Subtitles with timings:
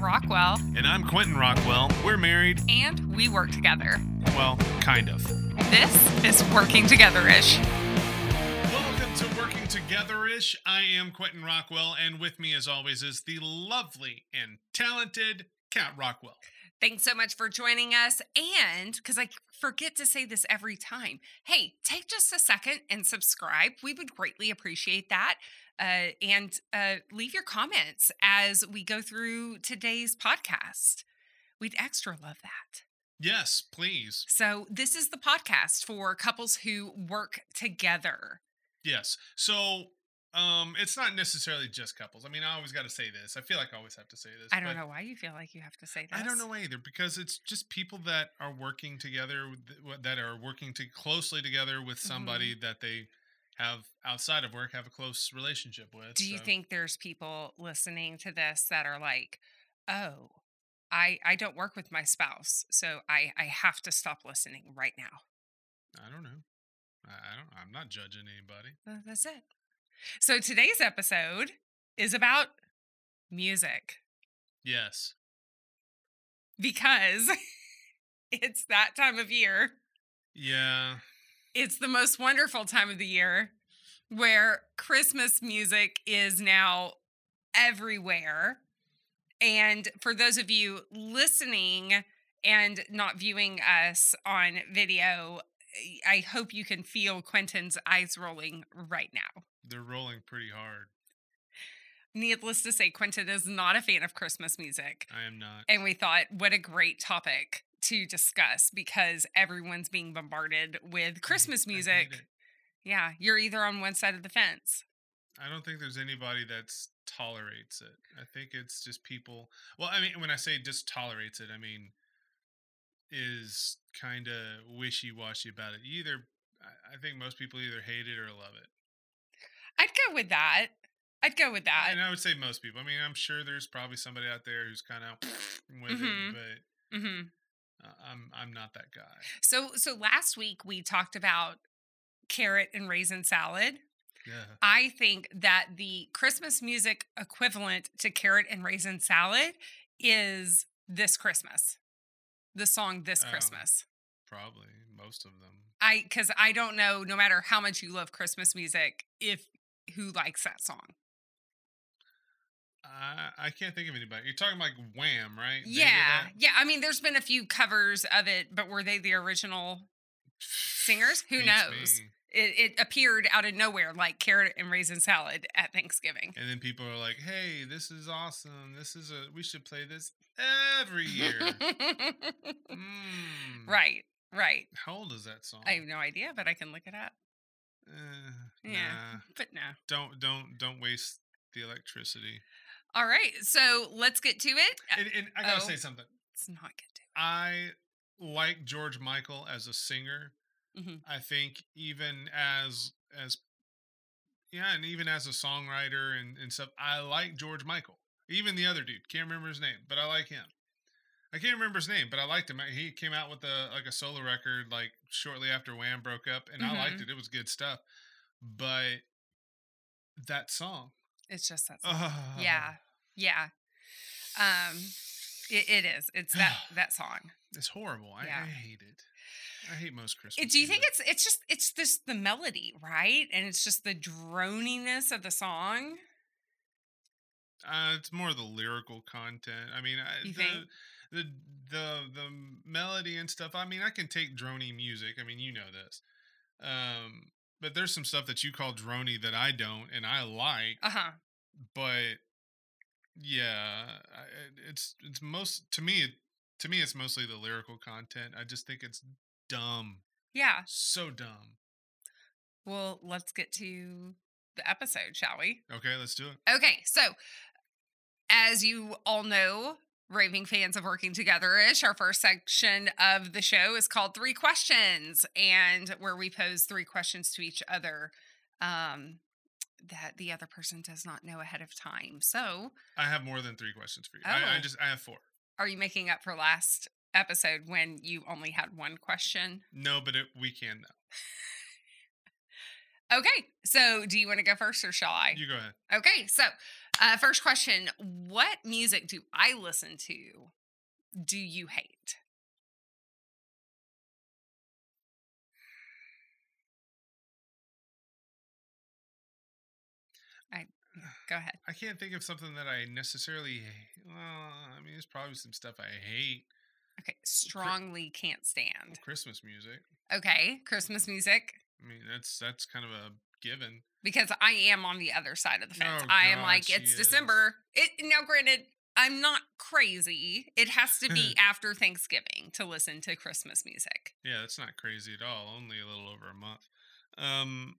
[0.00, 1.90] Rockwell, And I'm Quentin Rockwell.
[2.04, 2.60] We're married.
[2.68, 3.98] and we work together.
[4.28, 5.22] Well, kind of.
[5.70, 7.58] This is Working Together ish.
[7.58, 10.56] Welcome to Working Together-ish.
[10.64, 15.92] I am Quentin Rockwell, and with me, as always, is the lovely and talented Kat
[15.96, 16.36] Rockwell.
[16.80, 18.22] Thanks so much for joining us.
[18.36, 19.28] And because I
[19.60, 23.72] forget to say this every time, hey, take just a second and subscribe.
[23.82, 25.36] We would greatly appreciate that.
[25.80, 31.04] Uh, and uh, leave your comments as we go through today's podcast.
[31.60, 32.82] We'd extra love that.
[33.20, 34.24] Yes, please.
[34.28, 38.40] So, this is the podcast for couples who work together.
[38.84, 39.18] Yes.
[39.34, 39.84] So,
[40.34, 42.24] um, it's not necessarily just couples.
[42.24, 43.36] I mean, I always got to say this.
[43.36, 44.50] I feel like I always have to say this.
[44.52, 46.20] I don't know why you feel like you have to say this.
[46.20, 49.48] I don't know either because it's just people that are working together,
[50.02, 52.08] that are working to closely together with Mm-hmm.
[52.08, 53.08] somebody that they
[53.58, 56.14] have outside of work have a close relationship with.
[56.14, 59.38] Do you so- think there's people listening to this that are like,
[59.88, 60.30] "Oh,
[60.90, 64.94] I I don't work with my spouse, so I I have to stop listening right
[64.96, 65.22] now."
[65.98, 66.42] I don't know.
[67.06, 67.48] I don't.
[67.60, 68.76] I'm not judging anybody.
[68.86, 69.42] Uh, That's it.
[70.20, 71.52] So today's episode
[71.96, 72.48] is about
[73.30, 73.96] music
[74.64, 75.14] Yes.
[76.60, 77.28] because
[78.32, 79.70] it's that time of year.
[80.34, 80.96] Yeah.
[81.60, 83.50] It's the most wonderful time of the year
[84.10, 86.92] where Christmas music is now
[87.52, 88.58] everywhere.
[89.40, 92.04] And for those of you listening
[92.44, 95.40] and not viewing us on video,
[96.08, 99.42] I hope you can feel Quentin's eyes rolling right now.
[99.66, 100.86] They're rolling pretty hard.
[102.14, 105.08] Needless to say, Quentin is not a fan of Christmas music.
[105.12, 105.64] I am not.
[105.68, 111.66] And we thought, what a great topic to discuss because everyone's being bombarded with Christmas
[111.66, 112.26] music.
[112.84, 114.84] Yeah, you're either on one side of the fence.
[115.40, 117.94] I don't think there's anybody that's tolerates it.
[118.20, 119.50] I think it's just people.
[119.78, 121.90] Well, I mean, when I say just tolerates it, I mean
[123.10, 125.80] is kind of wishy washy about it.
[125.84, 126.24] Either
[126.92, 128.68] I think most people either hate it or love it.
[129.78, 130.66] I'd go with that.
[131.22, 131.88] I'd go with that.
[131.90, 132.80] and I would say most people.
[132.80, 135.18] I mean, I'm sure there's probably somebody out there who's kind of
[135.82, 136.30] with Mhm.
[136.30, 136.34] it,
[136.92, 137.20] but hmm
[137.84, 139.02] uh, I'm I'm not that guy.
[139.42, 141.56] So, so last week we talked about
[142.28, 143.78] carrot and raisin salad.
[144.26, 144.56] Yeah.
[144.60, 149.54] I think that the Christmas music equivalent to carrot and raisin salad
[149.98, 151.78] is this Christmas.
[152.54, 153.30] The song This Oh.
[153.30, 153.84] Christmas.
[154.26, 154.66] Probably
[154.96, 155.52] most of them.
[155.80, 159.46] I cuz I don't know no matter how much you love Christmas music if
[159.94, 160.94] who likes that song.
[162.88, 164.22] I I can't think of anybody.
[164.24, 165.60] You're talking like Wham, right?
[165.64, 166.28] Yeah.
[166.36, 169.80] Yeah, I mean there's been a few covers of it, but were they the original
[170.40, 171.24] singers?
[171.28, 172.00] Who knows?
[172.00, 172.06] me.
[172.30, 176.34] It, it appeared out of nowhere like carrot and raisin salad at Thanksgiving.
[176.36, 178.74] And then people are like, "Hey, this is awesome.
[178.78, 180.12] This is a we should play this
[180.80, 181.34] every year."
[182.70, 183.66] Mm.
[183.66, 184.04] right,
[184.34, 184.66] right.
[184.84, 185.62] How old is that song?
[185.66, 187.12] I have no idea, but I can look it up.
[187.88, 188.32] Uh,
[188.62, 188.70] Yeah.
[188.72, 189.18] nah.
[189.36, 189.60] But no.
[189.88, 191.20] Don't don't don't waste
[191.54, 192.40] the electricity.
[192.98, 194.80] All right, so let's get to it.
[194.90, 195.66] Uh, And, and I gotta oh.
[195.68, 196.04] say something.
[196.32, 197.70] Let's not get to I
[198.18, 200.32] like George Michael as a singer.
[200.76, 201.00] Mhm.
[201.08, 203.38] I think even as as
[204.50, 207.98] yeah, and even as a songwriter and, and stuff, I like George Michael.
[208.28, 210.44] Even the other dude, can't remember his name, but I like him.
[211.32, 212.58] I can't remember his name, but I liked him.
[212.72, 216.48] He came out with a like a solo record like shortly after Wham broke up,
[216.52, 217.02] and I liked Mhm.
[217.02, 217.10] it.
[217.10, 217.80] It was good stuff.
[218.42, 219.02] But
[220.26, 220.90] that song.
[221.28, 221.82] It's just that.
[221.82, 221.92] Song.
[221.94, 222.76] oh, Yeah,
[223.18, 223.48] yeah.
[224.38, 224.78] Um,
[225.50, 226.10] it, it is.
[226.14, 227.32] It's that that song.
[227.56, 228.12] it's horrible.
[228.18, 228.42] I, Yeah.
[228.44, 229.02] I hate it.
[229.70, 230.50] I hate most Christmas.
[230.50, 233.26] Do you think it's it's just it's just the melody, right?
[233.32, 235.96] And it's just the droniness of the song.
[237.66, 239.70] Uh, it's more the lyrical content.
[239.76, 240.64] I mean, I, You the, think?
[241.12, 241.22] the
[241.70, 242.28] the the
[242.64, 243.50] melody and stuff.
[243.54, 245.16] I mean, I can take drony music.
[245.20, 246.00] I mean, you know this.
[246.62, 247.30] Um,
[247.60, 250.78] but there's some stuff that you call drony that I don't, and I like.
[250.82, 251.10] Uh huh.
[251.74, 252.18] But
[253.20, 253.84] yeah,
[254.68, 256.14] it's it's most to me.
[256.60, 258.34] To me, it's mostly the lyrical content.
[258.38, 259.00] I just think it's
[259.48, 259.98] dumb,
[260.34, 260.62] Yeah.
[260.66, 261.56] so dumb.
[262.64, 264.14] Well, let's get to
[264.56, 265.60] the episode, shall we?
[265.72, 266.52] Okay, let's do it.
[266.52, 267.00] Okay, so
[268.28, 269.76] as you all know,
[270.10, 274.34] raving fans of working together ish, our first section of the show is called Three
[274.34, 278.10] Questions, and where we pose three questions to each other
[278.60, 279.20] um,
[279.90, 282.20] that the other person does not know ahead of time.
[282.20, 284.22] So, I have more than three questions for you.
[284.26, 284.60] I, I Oh.
[284.60, 285.18] just I have four.
[285.58, 289.62] are you making up for last episode when you only had one question?
[289.72, 290.94] No, but it, we can now.
[293.10, 293.46] Okay.
[293.64, 295.32] So, do you want to go first or shall I?
[295.34, 295.72] You go ahead.
[295.94, 296.26] Okay.
[296.26, 296.42] So,
[297.00, 300.14] uh, first question What music do I listen to?
[301.24, 302.16] Do you hate?
[310.52, 310.66] I,
[311.28, 311.58] go ahead.
[311.66, 313.60] I can't think of something that I necessarily.
[314.06, 316.44] Well, I mean, there's probably some stuff I hate.
[317.00, 317.16] Okay.
[317.24, 318.72] Strongly can't stand.
[318.88, 319.80] Well, Christmas music.
[320.12, 320.60] Okay.
[320.66, 321.54] Christmas music.
[321.84, 323.10] I mean, that's that's kind of a
[323.40, 323.82] given.
[324.02, 326.02] because I am on the other side of the fence.
[326.02, 326.96] Oh, I am God, like, it's is.
[326.96, 327.54] December.
[327.74, 328.66] It now, granted,
[328.96, 330.46] I'm not crazy.
[330.56, 334.14] It has to be after Thanksgiving to listen to Christmas music.
[334.24, 335.54] Yeah, that's not crazy at all.
[335.56, 336.66] Only a little over a month.
[337.16, 337.76] Um,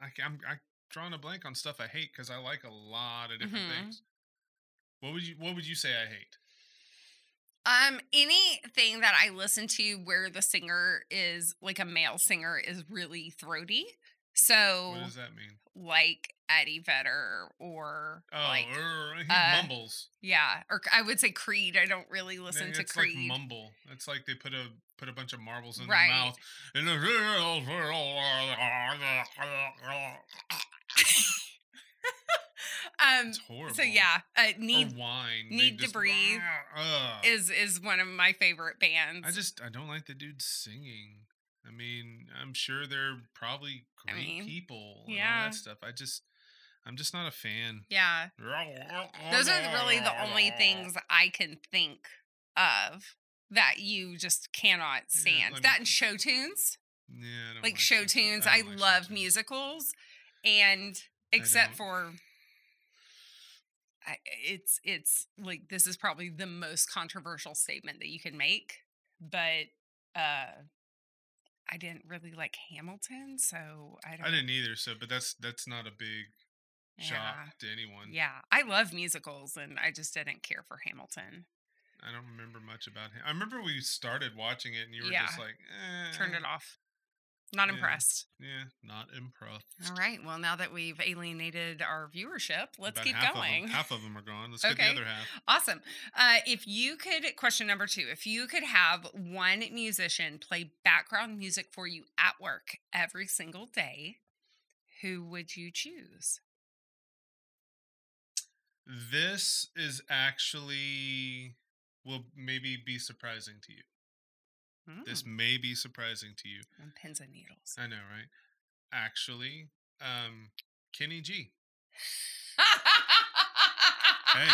[0.00, 0.06] I,
[0.48, 0.58] I
[0.90, 3.78] drawing a blank on stuff I hate because I like a lot of different Mhm.
[3.82, 4.02] things.
[5.00, 6.36] What would you What would you say I hate?
[7.66, 12.84] Um, anything that I listen to where the singer is like a male singer is
[12.88, 13.84] really throaty.
[14.38, 15.58] So, What does that mean?
[15.74, 20.08] like Eddie Vedder or Oh, like, er, he uh, mumbles.
[20.22, 21.76] yeah, or I would say Creed.
[21.76, 23.16] I don't really listen to Creed.
[23.16, 23.72] like mumble.
[23.92, 26.08] It's like they put a put a bunch of marbles in Right.
[26.08, 26.36] their mouth.
[26.74, 26.88] And
[33.00, 33.74] um, it's horrible.
[33.74, 35.46] so yeah, uh, or need wine.
[35.50, 36.40] They Need to Breathe
[36.76, 37.24] Ugh.
[37.24, 39.26] is is one of my favorite bands.
[39.26, 41.20] I just I don't like the dude singing.
[41.68, 45.44] I mean, I'm sure they're probably I great mean, people and all yeah.
[45.44, 45.78] that stuff.
[45.82, 46.22] I just
[46.86, 47.82] I'm just not a fan.
[47.90, 48.28] yeah,
[49.30, 51.98] those are really the only things I can think
[52.56, 53.14] of
[53.50, 55.54] that you just cannot Yeah, stand.
[55.54, 56.78] like- that and show tunes,
[57.08, 58.46] Yeah, I don't like show tunes.
[58.46, 59.10] I, don't like show love tunes.
[59.10, 59.92] musicals,
[60.44, 61.00] and
[61.32, 62.12] except for.
[64.06, 68.78] I, it's it's like this is probably the most controversial statement that you can make,
[69.20, 69.66] but
[70.16, 70.62] uh
[71.70, 74.26] I didn't really like Hamilton, so I don't.
[74.26, 74.74] I didn't either.
[74.76, 76.26] So, but that's that's not a big
[76.98, 77.04] Yeah.
[77.04, 78.08] shock to anyone.
[78.12, 81.46] Yeah, I love musicals, and I just didn't care for Hamilton.
[82.02, 83.22] I don't remember much about him.
[83.26, 85.26] I remember we started watching it, and you were Yeah.
[85.26, 86.78] just like, eh, Turned it off.
[87.54, 87.74] Not yeah.
[87.74, 88.26] impressed.
[88.38, 89.64] Yeah, not impressed.
[89.88, 90.18] All right.
[90.24, 93.64] Well, now that we've alienated our viewership, let's About keep half going.
[93.64, 94.50] Of them, half of them are gone.
[94.50, 95.26] Let's get the other half.
[95.48, 95.80] Awesome.
[96.16, 101.38] Uh, if you could, question number two, if you could have one musician play background
[101.38, 104.16] music for you at work every single day,
[105.00, 106.40] who would you choose?
[108.86, 111.56] This is actually
[112.04, 113.82] will maybe be surprising to you.
[115.06, 116.62] This Mm, may be surprising to you.
[116.80, 117.76] and pins and needles.
[117.78, 118.28] I know, right?
[118.92, 119.68] Actually,
[120.00, 120.50] um,
[120.92, 121.52] Kenny G.
[124.34, 124.48] Hey,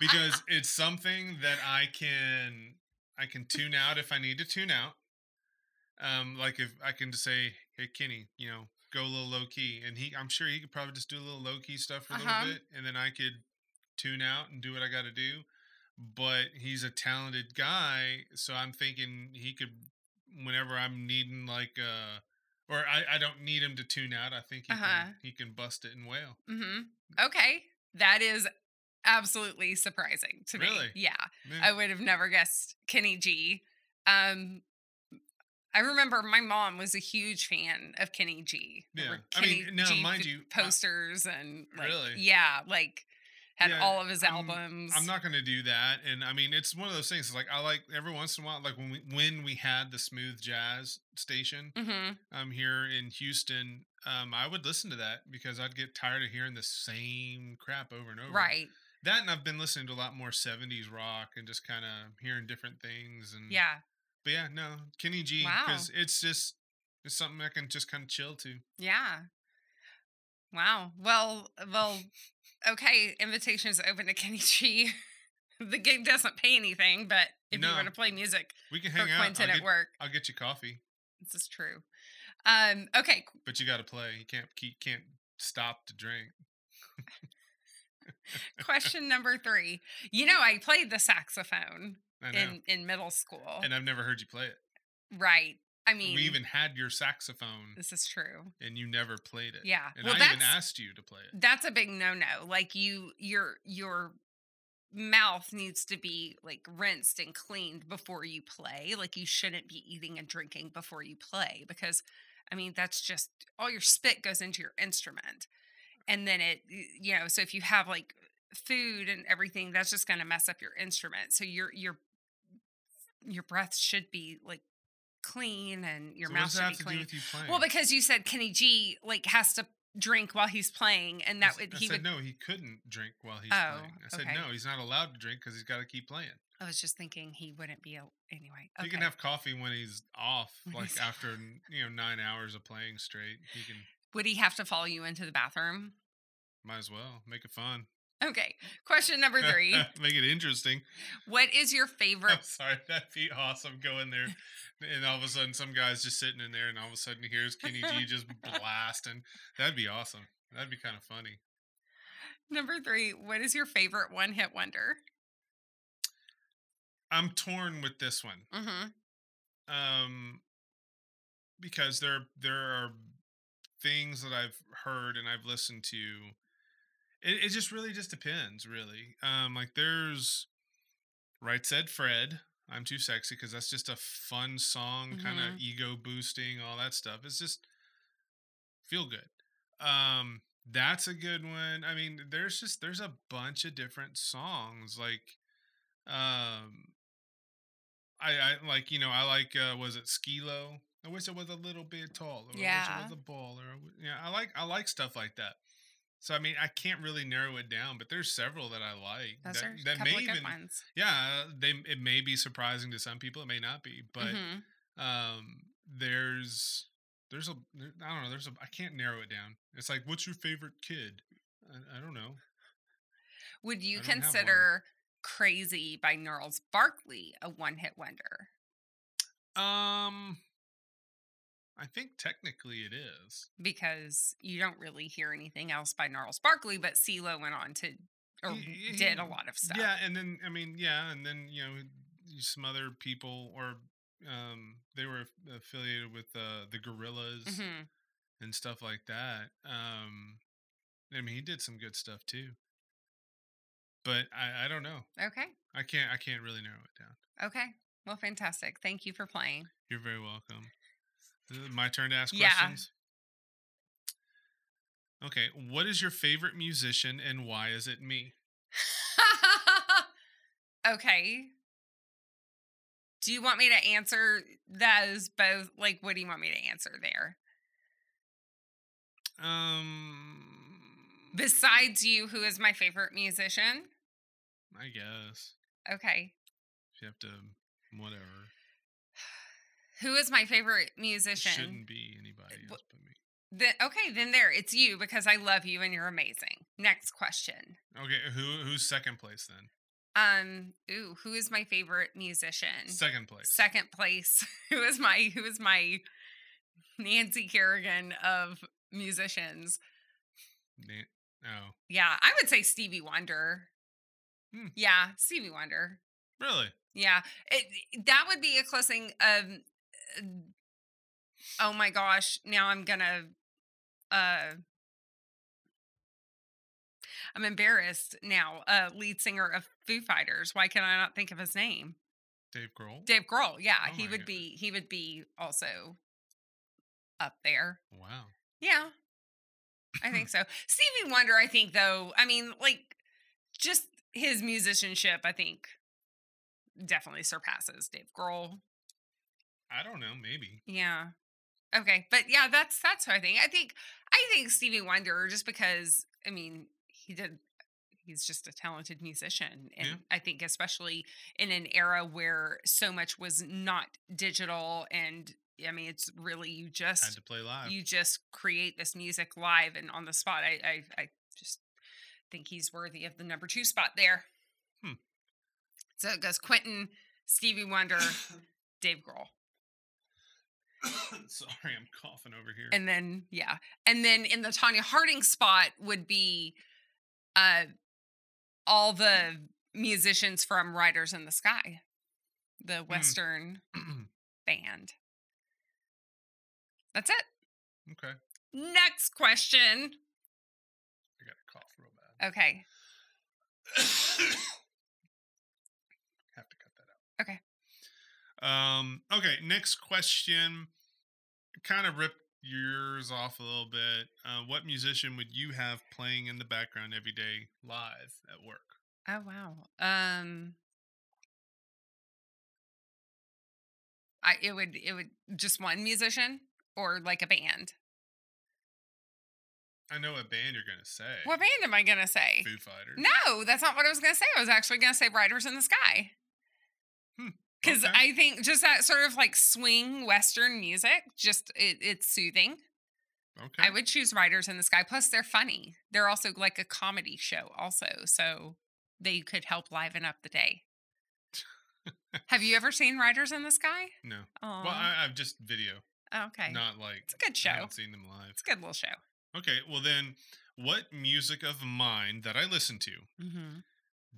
[0.00, 2.74] because it's something that I can
[3.18, 4.92] I can tune out if I need to tune out.
[6.00, 9.46] Um, like if I can just say, "Hey, Kenny, you know, go a little low
[9.50, 12.04] key," and he, I'm sure he could probably just do a little low key stuff
[12.06, 12.28] for a Uh-huh.
[12.44, 13.42] little bit, and then I could
[13.96, 15.42] tune out and do what I got to do.
[15.98, 19.72] But he's a talented guy, so I'm thinking he could,
[20.44, 22.20] whenever I'm needing like uh
[22.72, 24.32] or I, I don't need him to tune out.
[24.32, 24.84] I think he Uh-huh.
[25.06, 26.36] can he can bust it and wail.
[26.46, 26.80] hmm
[27.18, 27.62] Okay.
[27.94, 28.46] That is
[29.04, 30.66] absolutely surprising to me.
[30.66, 30.88] Really?
[30.94, 31.16] Yeah.
[31.50, 31.60] Yeah.
[31.62, 33.62] I would have never guessed Kenny G.
[34.06, 34.62] Um,
[35.74, 38.86] I remember my mom was a huge fan of Kenny G.
[38.94, 39.10] Yeah.
[39.10, 42.12] were I mean, now, G mind you, I- posters and like, Really?
[42.18, 43.04] yeah, like
[43.58, 44.92] had Yeah, all of his I'm- albums.
[44.96, 47.26] I'm not going to do that, and I mean, it's one of those things.
[47.26, 49.90] It's like I like every once in a while, like when we when we had
[49.92, 55.30] the smooth jazz station hmm um here in Houston, um I would listen to that
[55.30, 58.32] because I'd get tired of hearing the same crap over and over.
[58.32, 58.68] Right.
[59.04, 62.12] That, and I've been listening to a lot more '70s rock and just kind of
[62.20, 63.34] hearing different things.
[63.36, 63.76] And Yeah.
[64.24, 65.64] but yeah, no, Kenny G, Wow.
[65.66, 66.54] because it's just
[67.04, 68.58] it's something I can just kind of chill to.
[68.76, 69.20] Yeah.
[70.52, 70.92] Wow.
[70.98, 71.98] Well, well,
[72.66, 73.14] okay.
[73.20, 74.90] invitations open to Kenny G.
[75.60, 79.02] the gig doesn't pay anything, but if you want to play music We can hang
[79.02, 79.10] out.
[79.10, 80.80] I'll Quentin at get, work, I'll get you coffee,
[81.20, 81.82] this is true.
[82.46, 83.24] Um, okay.
[83.44, 84.10] but you got to play.
[84.18, 85.02] You can't keep, can't
[85.36, 86.28] stop to drink.
[88.64, 89.80] Question number three.
[90.10, 91.96] You know, I played the saxophone
[92.32, 93.60] in, in middle school.
[93.62, 94.56] and I've never heard you play it.
[95.18, 95.56] right.
[95.88, 98.52] I mean, we even had your saxophone this is true.
[98.60, 99.62] and you never played it.
[99.64, 99.88] Yeah.
[99.96, 101.40] And well, I even asked you to play it.
[101.40, 102.46] that's a big no-no.
[102.46, 104.12] Like you, your, your
[104.92, 108.94] mouth needs to be like rinsed and cleaned before you play.
[108.96, 112.02] Like you shouldn't be eating and drinking before you play because,
[112.50, 115.46] I mean, that's just all your spit goes into your instrument,
[116.06, 118.14] and then it, you know, so if you have like
[118.54, 121.32] food and everything, that's just going to mess up your instrument.
[121.32, 121.98] So your your
[123.22, 124.62] your breath should be like
[125.22, 126.98] clean and your So mouth what does should that be have to do clean.
[127.00, 127.48] with you playing?
[127.50, 129.66] Well, because you said Kenny G like has to
[129.98, 132.04] drink while he's playing, and that s- would I he said would.
[132.04, 132.18] no.
[132.18, 133.92] He couldn't drink while he's Oh, playing.
[134.04, 134.34] I said okay.
[134.34, 134.52] no.
[134.52, 136.28] He's not allowed to drink because he's got to keep playing.
[136.60, 138.70] I was just thinking he wouldn't be a- anyway.
[138.82, 141.36] He can have coffee when he's off, When like he's after
[141.70, 143.38] you know nine hours of playing straight.
[143.54, 143.76] He can
[144.14, 145.92] would he have to follow you into the bathroom?
[146.64, 147.86] might as well make it fun.
[148.24, 148.56] Okay.
[148.84, 149.72] Question number three.
[150.02, 150.82] make it interesting.
[151.28, 152.32] what is your favorite?
[152.32, 153.78] I'm sorry, that'd be awesome.
[153.82, 154.26] Go in there,
[154.80, 156.96] and all of a sudden, some guy's just sitting in there, and all of a
[156.96, 159.22] sudden, here's Kenny G just blasting.
[159.56, 160.26] That'd be awesome.
[160.52, 161.38] That'd be kind of funny.
[162.50, 163.10] Number three.
[163.10, 164.96] What is your favorite one hit wonder?
[167.10, 168.42] I'm torn with this one.
[168.54, 169.74] Mm-hmm.
[169.74, 170.40] um
[171.60, 172.90] because there there are
[173.82, 175.96] things that I've heard and I've listened to
[177.22, 180.46] it, it just really just depends really um like there's
[181.42, 185.94] right said Fred I'm too sexy because that's just a fun song kind of ego
[186.02, 187.66] boosting all that stuff it's just
[188.86, 189.28] feel good
[189.86, 194.98] um that's a good one I mean there's just there's a bunch of different songs
[194.98, 195.22] like
[196.06, 196.92] um
[198.20, 200.78] I, I like you know I like uh was it Skee-Lo?
[201.06, 202.48] I wish it was a little bit taller.
[202.52, 202.98] I wish Yeah.
[203.00, 203.78] it was a baller.
[204.02, 205.52] Yeah, I like I like stuff like that.
[206.20, 209.38] So I mean I can't really narrow it down, but there's several that I like
[209.44, 210.82] Those that, are that couple may of good even ones.
[210.96, 214.62] yeah they it may be surprising to some people it may not be but Mhm.
[214.98, 216.88] um there's
[217.30, 217.52] there's a
[218.04, 219.56] I don't know there's a I can't narrow it down.
[219.74, 221.22] It's like what's your favorite kid?
[221.70, 222.34] I, I don't know.
[223.62, 224.44] Would you I don't have one.
[224.44, 224.84] consider
[225.22, 228.50] "Crazy" by Gnarls Barkley a one hit wonder?
[229.56, 230.38] Um
[231.78, 233.48] I think technically it is.
[233.60, 237.92] Because you don't really hear anything else by Gnarls Barkley, but CeeLo went on to
[238.42, 239.76] or He- did a lot of stuff.
[239.78, 241.74] Yeah, and then I mean, yeah, and then you know
[242.38, 243.76] some other people or
[244.28, 247.82] um they were affiliated with uh, the Gorillaz hmm
[248.40, 249.50] and stuff like that.
[249.64, 250.38] Um
[251.12, 252.50] I mean, he did some good stuff too.
[254.04, 255.04] But I I don't know.
[255.20, 255.46] Okay.
[255.74, 257.46] I can't I can't really narrow it down.
[257.46, 257.66] Okay.
[258.06, 258.76] Well, fantastic.
[258.82, 259.68] Thank you for playing.
[259.90, 260.70] You're very welcome.
[261.70, 262.50] My turn to ask Yeah.
[262.50, 262.90] questions.
[265.24, 268.34] Okay, what is your favorite musician and why is it me?
[270.86, 271.46] okay.
[273.22, 275.70] Do you want me to answer those both?
[275.76, 277.36] Like, what do you want me to answer there?
[279.42, 280.44] Um
[281.34, 283.84] Besides you, who is my favorite musician?
[284.78, 285.54] I guess.
[285.92, 286.32] Okay.
[286.94, 287.28] If you have to
[287.96, 288.47] whatever.
[290.02, 291.52] Who is my favorite musician?
[291.52, 293.12] Shouldn't be anybody else but me.
[293.50, 296.66] Then, okay, then there, it's you because I love you and you're amazing.
[296.78, 297.76] Next question.
[297.96, 299.68] Okay, who who's second place then?
[300.16, 302.88] Um, ooh, who is my favorite musician?
[302.88, 303.50] Second place.
[303.50, 304.44] Second place.
[304.70, 305.98] who is my who is my
[306.98, 308.58] Nancy Kerrigan of
[308.92, 309.78] musicians?
[310.78, 311.04] Na-
[311.46, 313.62] oh, Yeah, I would say Stevie Wonder.
[314.54, 314.66] Hmm.
[314.74, 315.98] Yeah, Stevie Wonder.
[316.40, 316.68] really?
[316.94, 319.12] Yeah, it, that would be a close thing.
[319.20, 319.62] Um,
[321.60, 322.40] oh my gosh!
[322.44, 323.22] Now I'm gonna.
[324.10, 324.54] Uh,
[327.36, 328.62] I'm embarrassed now.
[328.66, 330.54] Uh, lead singer of Foo Fighters.
[330.54, 331.96] Why can I not think of his name?
[332.52, 333.04] Dave Grohl.
[333.04, 333.56] Dave Grohl.
[333.60, 334.26] Yeah, Oh he would God.
[334.26, 334.56] be.
[334.58, 335.96] He would be also
[337.20, 337.80] up there.
[337.92, 338.26] Wow.
[338.60, 338.86] Yeah,
[340.02, 340.42] I think so.
[340.66, 341.34] Stevie Wonder.
[341.34, 342.12] I think though.
[342.16, 342.96] I mean, like,
[343.58, 345.20] just his musicianship.
[345.24, 345.68] I think
[346.84, 348.60] definitely surpasses Dave Grohl.
[349.70, 350.14] I don't know.
[350.20, 350.62] Maybe.
[350.66, 351.08] Yeah.
[351.76, 353.38] Okay, but yeah, that's that's what I think.
[353.44, 353.74] I think
[354.12, 357.38] I think Stevie Wonder just because I mean he did
[358.04, 359.94] he's just a talented musician and Yeah.
[360.10, 361.04] I think especially
[361.38, 363.84] in an era where so much was not
[364.14, 365.34] digital and
[365.66, 367.70] I mean it's really you Had just to play live.
[367.70, 370.42] you just create this music live and on the spot.
[370.44, 371.58] I I, I just
[372.30, 374.24] think he's worthy of the number two spot there.
[374.82, 374.92] Hmm.
[375.98, 376.88] So it goes Quentin,
[377.26, 377.98] Stevie Wonder,
[378.80, 379.26] Dave Grohl.
[381.28, 382.68] Sorry, I'm coughing over here.
[382.72, 383.56] And then yeah.
[383.86, 386.54] And then in the Tonya Harding spot would be
[387.34, 387.64] uh
[388.66, 389.36] all the
[389.74, 391.80] musicians from Riders in the Sky,
[392.62, 393.60] the Western
[394.46, 394.92] band.
[396.94, 397.24] That's it.
[397.92, 398.14] okay.
[398.52, 399.92] Next question.
[401.20, 402.28] I got to cough real bad.
[402.28, 402.64] Okay.
[406.36, 407.22] Have to cut that out.
[407.22, 407.40] Okay.
[408.42, 409.02] Um.
[409.12, 409.36] Okay.
[409.44, 410.68] Next question.
[411.64, 414.08] Kind of ripped yours off a little bit.
[414.24, 418.60] Uh, what musician would you have playing in the background every day live at work?
[419.08, 419.54] Oh wow.
[419.80, 420.54] Um
[424.22, 426.40] I it would it would just one musician
[426.76, 427.72] or like a band.
[429.90, 431.24] I know what band you're gonna say.
[431.24, 432.44] What band am I gonna say?
[432.44, 432.98] Foo Fighters.
[432.98, 434.26] No, that's not what I was gonna say.
[434.36, 436.10] I was actually gonna say Riders in the Sky.
[437.18, 437.28] Hmm,
[437.62, 437.92] Because okay.
[437.94, 442.56] I think just that sort of like swing Western music, just it, it's soothing.
[443.38, 443.62] Okay.
[443.66, 444.84] I would choose Riders in the Sky.
[444.88, 445.74] Plus, they're funny.
[445.92, 447.86] They're also like a comedy show, also.
[448.04, 448.56] So
[449.00, 450.62] they could help liven up the day.
[452.28, 453.86] Have you ever seen Riders in the Sky?
[454.02, 454.20] no.
[454.42, 455.74] Oh, Well, I, I've just video,
[456.14, 456.50] okay.
[456.52, 457.02] not like.
[457.04, 457.50] It's a good show.
[457.50, 458.30] I haven't seen them live.
[458.30, 458.88] It's a good little show.
[459.36, 459.58] Okay.
[459.70, 460.16] Well, then,
[460.56, 462.90] what music of mine that I listen to
[463.22, 463.58] Mm-hmm.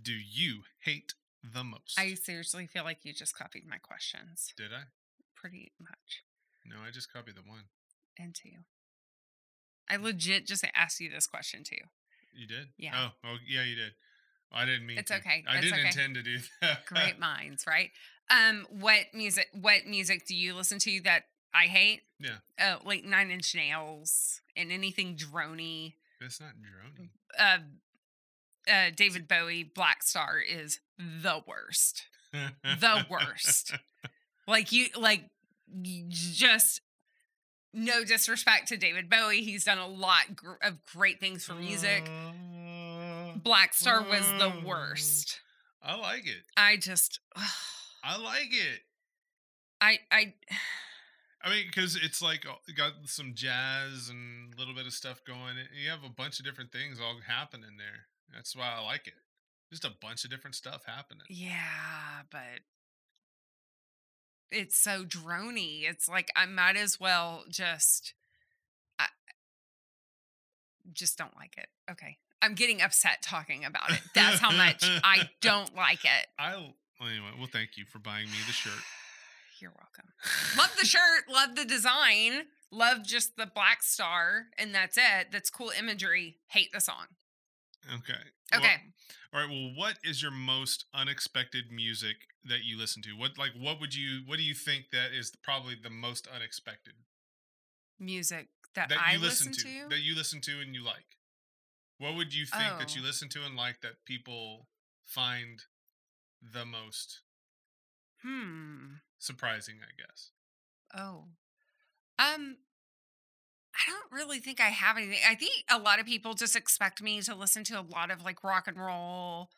[0.00, 1.98] do you hate the most?
[1.98, 4.84] I seriously feel like you just copied my questions Did I?
[5.34, 6.22] pretty much.
[6.66, 7.64] No, I just copied the one.
[8.18, 8.50] And two.
[9.88, 11.76] I legit just asked you this question too.
[12.34, 12.68] You did?
[12.78, 12.92] Yeah.
[12.94, 13.92] Oh, oh yeah, you did.
[14.52, 14.98] I didn't mean.
[14.98, 15.16] It's to.
[15.18, 15.44] okay.
[15.48, 15.88] I It's didn't okay.
[15.88, 16.86] intend to do that.
[16.86, 17.90] Great minds, right?
[18.30, 19.48] Um, what music?
[19.52, 22.02] What music do you listen to that I hate?
[22.20, 22.36] Yeah.
[22.60, 25.94] uh, like Nine Inch Nails and anything drony.
[26.20, 27.08] It's not drony.
[27.38, 27.58] Uh,
[28.70, 32.04] uh, David Bowie, Blackstar is the worst.
[32.32, 33.74] The worst.
[34.46, 35.22] Like you, like
[36.08, 36.80] just
[37.72, 39.42] no disrespect to David Bowie.
[39.42, 42.02] He's done a lot gr- of great things for music.
[42.08, 45.40] Uh, Blackstar was the uh, worst.
[45.80, 46.42] I like it.
[46.56, 47.20] I just,
[48.02, 48.80] I like it.
[49.80, 50.34] I, I,
[51.42, 55.22] I mean, because it's like uh, got some jazz and a little bit of stuff
[55.24, 55.54] going.
[55.80, 58.06] You have a bunch of different things all happening there.
[58.34, 59.14] That's why I like it.
[59.70, 61.22] Just a bunch of different stuff happening.
[61.28, 62.60] yeah, but
[64.50, 65.88] it's so drony.
[65.88, 68.14] It's like I might as well just,
[68.98, 69.06] I
[70.92, 71.68] just don't like it.
[71.90, 72.18] Okay.
[72.42, 74.00] I'm getting upset talking about it.
[74.14, 76.26] That's how much I don't like it.
[76.38, 76.54] I
[77.00, 77.30] anyway.
[77.38, 78.72] Well, thank you for buying me the shirt.
[79.60, 80.12] You're welcome.
[80.56, 85.28] Love the shirt, love the design, love just the black star, and that's it.
[85.30, 86.38] That's cool imagery.
[86.48, 87.06] Hate the song.
[87.86, 88.12] Okay.
[88.52, 88.76] Well- Okay.
[89.32, 89.48] all right.
[89.48, 93.16] Well, what is your most unexpected music that you listen to?
[93.16, 96.94] What like what would you what do you think that is probably the most unexpected
[97.98, 99.88] Music that, that I you listen, listen to, to.
[99.90, 101.16] that you listen to and you like?
[101.98, 103.04] What would you think that you Oh.
[103.06, 104.68] listen to and like that people
[105.04, 105.62] find
[106.40, 107.20] the most
[108.22, 108.94] hmm.
[109.18, 109.76] surprising?
[109.82, 110.30] I guess.
[110.94, 111.26] Oh.
[112.18, 112.56] Um
[113.80, 115.18] I don't really think I have anything.
[115.28, 118.24] I think a lot of people just expect me to listen to a lot of
[118.24, 119.50] like rock and roll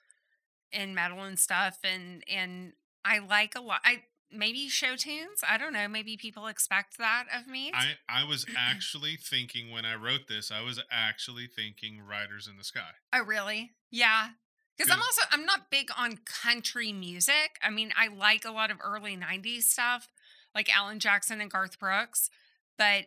[0.72, 2.72] and metal and stuff and and
[3.04, 5.42] I like a lot I maybe show tunes.
[5.46, 5.88] I don't know.
[5.88, 7.72] Maybe people expect that of me.
[7.74, 12.56] I I was actually thinking when I wrote this, I was actually thinking Riders in
[12.56, 12.90] the Sky.
[13.12, 13.72] oh really?
[13.90, 14.28] Yeah.
[14.76, 17.58] Because I'm also I'm not big on country music.
[17.62, 20.08] I mean, I like a lot of early 90s stuff,
[20.54, 22.30] like Alan Jackson and Garth Brooks,
[22.78, 23.04] but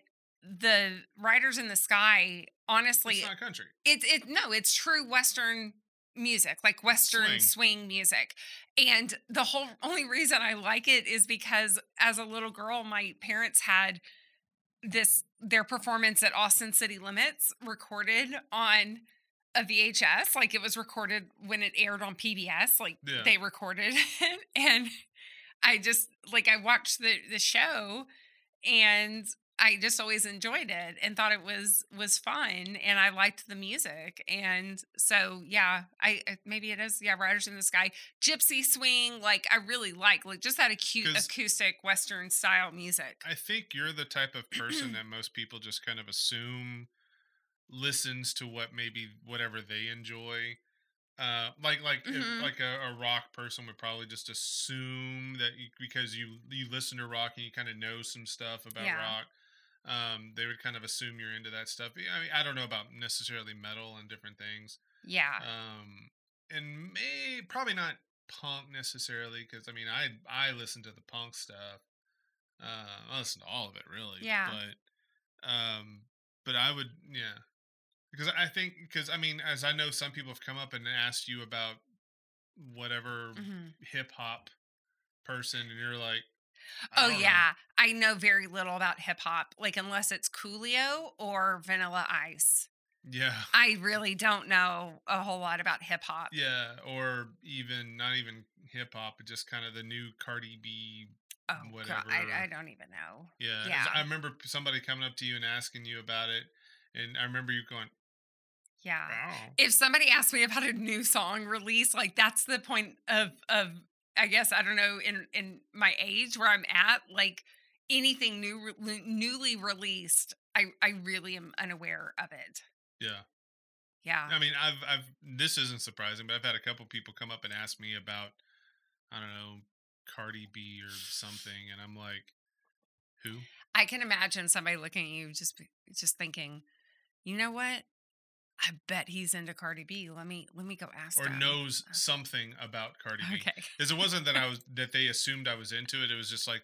[0.60, 3.66] the Riders in the Sky, honestly, It's not country.
[3.84, 5.74] it's it no it's true western
[6.18, 7.40] music like western Swing.
[7.42, 7.88] swing.
[7.88, 8.36] music
[8.78, 13.14] and the whole only reason i like it is because as a little girl my
[13.20, 14.00] parents had
[14.82, 19.02] this their performance at austin city limits recorded on
[19.56, 23.22] a vhs like it was recorded when it aired on pbs like Yeah.
[23.26, 24.88] they recorded it and
[25.64, 28.06] i just like i watched the the show
[28.66, 29.26] and
[29.58, 33.56] I just always enjoyed it and thought it was was fun and I liked the
[33.56, 37.92] music and so yeah I maybe it is yeah Riders in the Sky
[38.22, 43.34] Gypsy Swing like I really like like just that acute acoustic Western style music I
[43.34, 46.88] think you're the type of person that most people just kind of assume
[47.70, 50.58] listens to what maybe whatever they enjoy.
[51.18, 52.42] Uh, like like if- Mhm.
[52.42, 56.98] like a, a rock person would probably just assume that you, because you you listen
[56.98, 58.98] to rock and you kind of know some stuff about Yeah.
[58.98, 59.26] rock,
[59.88, 61.92] um, they would kind of assume you're into that stuff.
[61.96, 64.80] I mean, I don't know about necessarily metal and different things.
[65.06, 66.10] yeah um
[66.52, 67.96] and may probably not
[68.28, 71.82] punk necessarily because i mean i i listen to the punk stuff
[72.62, 74.50] uh i listen to all of it really Yeah.
[74.50, 76.02] but um
[76.46, 77.38] but i would yeah
[78.12, 80.86] because i think because i mean as i know some people have come up and
[80.88, 81.76] asked you about
[82.74, 83.74] whatever Mhm.
[83.92, 84.50] hip hop
[85.26, 86.24] person and you're like
[86.98, 87.18] oh know.
[87.18, 92.68] yeah I know very little about hip hop like unless it's Coolio or Vanilla Ice
[93.10, 98.16] yeah I really don't know a whole lot about hip hop yeah or even not
[98.16, 101.08] even hip hop but just kind of the new cardi b
[101.50, 102.04] oh God, whatever.
[102.10, 103.86] I, I don't even know Yeah, Yeah.
[103.94, 106.44] I remember somebody coming up to you and asking you about it,
[106.94, 107.88] and I remember you going,
[108.84, 112.96] yeah "Wow." if somebody asked me about a new song release, like that's the point
[113.08, 113.70] of of
[114.18, 117.44] I guess I don't know in in my age where I'm at, like
[117.90, 118.74] anything new
[119.06, 122.62] newly released, I I really am unaware of it.
[123.00, 123.22] Yeah.
[124.04, 124.28] Yeah.
[124.32, 125.06] I mean, I've I've
[125.38, 128.30] this isn't surprising, but I've had a couple people come up and ask me about
[129.12, 129.62] I don't know
[130.16, 132.34] Cardi B or something, and I'm like,
[133.24, 133.38] who?
[133.74, 135.60] I can imagine somebody looking at you just
[135.94, 136.62] just thinking,
[137.24, 137.84] you know what?
[138.62, 140.10] I bet he's into Cardi B.
[140.10, 141.40] Let me let me go ask Or him.
[141.40, 143.36] knows something about Cardi B.
[143.36, 143.64] Okay.
[143.78, 146.12] Because it wasn't that I was that they assumed I was into it.
[146.12, 146.62] It was just like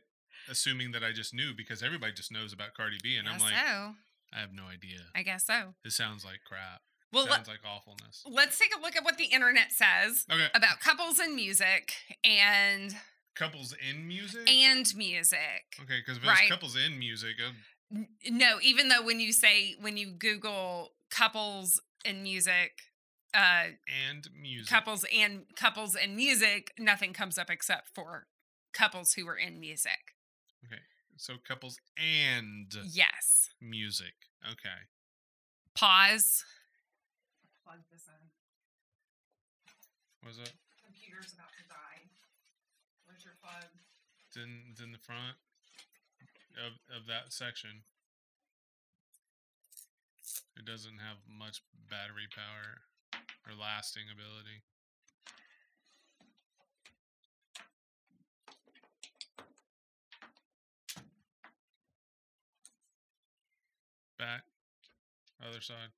[0.50, 3.54] assuming that I just knew because everybody just knows about Cardi B, and I'm like,
[3.54, 3.94] so.
[4.34, 5.00] I have no idea.
[5.14, 5.74] I guess so.
[5.84, 6.82] It sounds like crap.
[7.14, 8.24] Well, let, sounds like awfulness.
[8.26, 12.96] let's take a look at what the internet says Okay, about couples and music and
[13.36, 14.50] couples in music.
[14.50, 15.66] and music.
[15.84, 16.48] okay, because right.
[16.50, 17.52] couples in music, uh,
[17.94, 22.72] N- No, even though when you say when you Google couples and music,
[23.34, 23.66] uh,
[24.10, 24.70] and music.
[24.70, 28.26] couples and couples and music, nothing comes up except for
[28.74, 30.16] couples who were in music.
[30.66, 30.82] Okay.
[31.18, 33.50] So couples and Yes.
[33.62, 34.14] music.
[34.50, 34.88] Okay.
[35.76, 36.44] Pause.
[37.64, 38.32] Plug this in.
[40.22, 40.54] What was it?
[40.84, 42.10] Computer's about to die.
[43.06, 43.66] Where's your plug?
[44.28, 45.38] It's in, it's in the front
[46.58, 47.84] of of that section.
[50.62, 52.86] It doesn't have much battery power
[53.50, 54.62] or lasting ability.
[64.20, 64.44] Back.
[65.44, 65.90] Other side.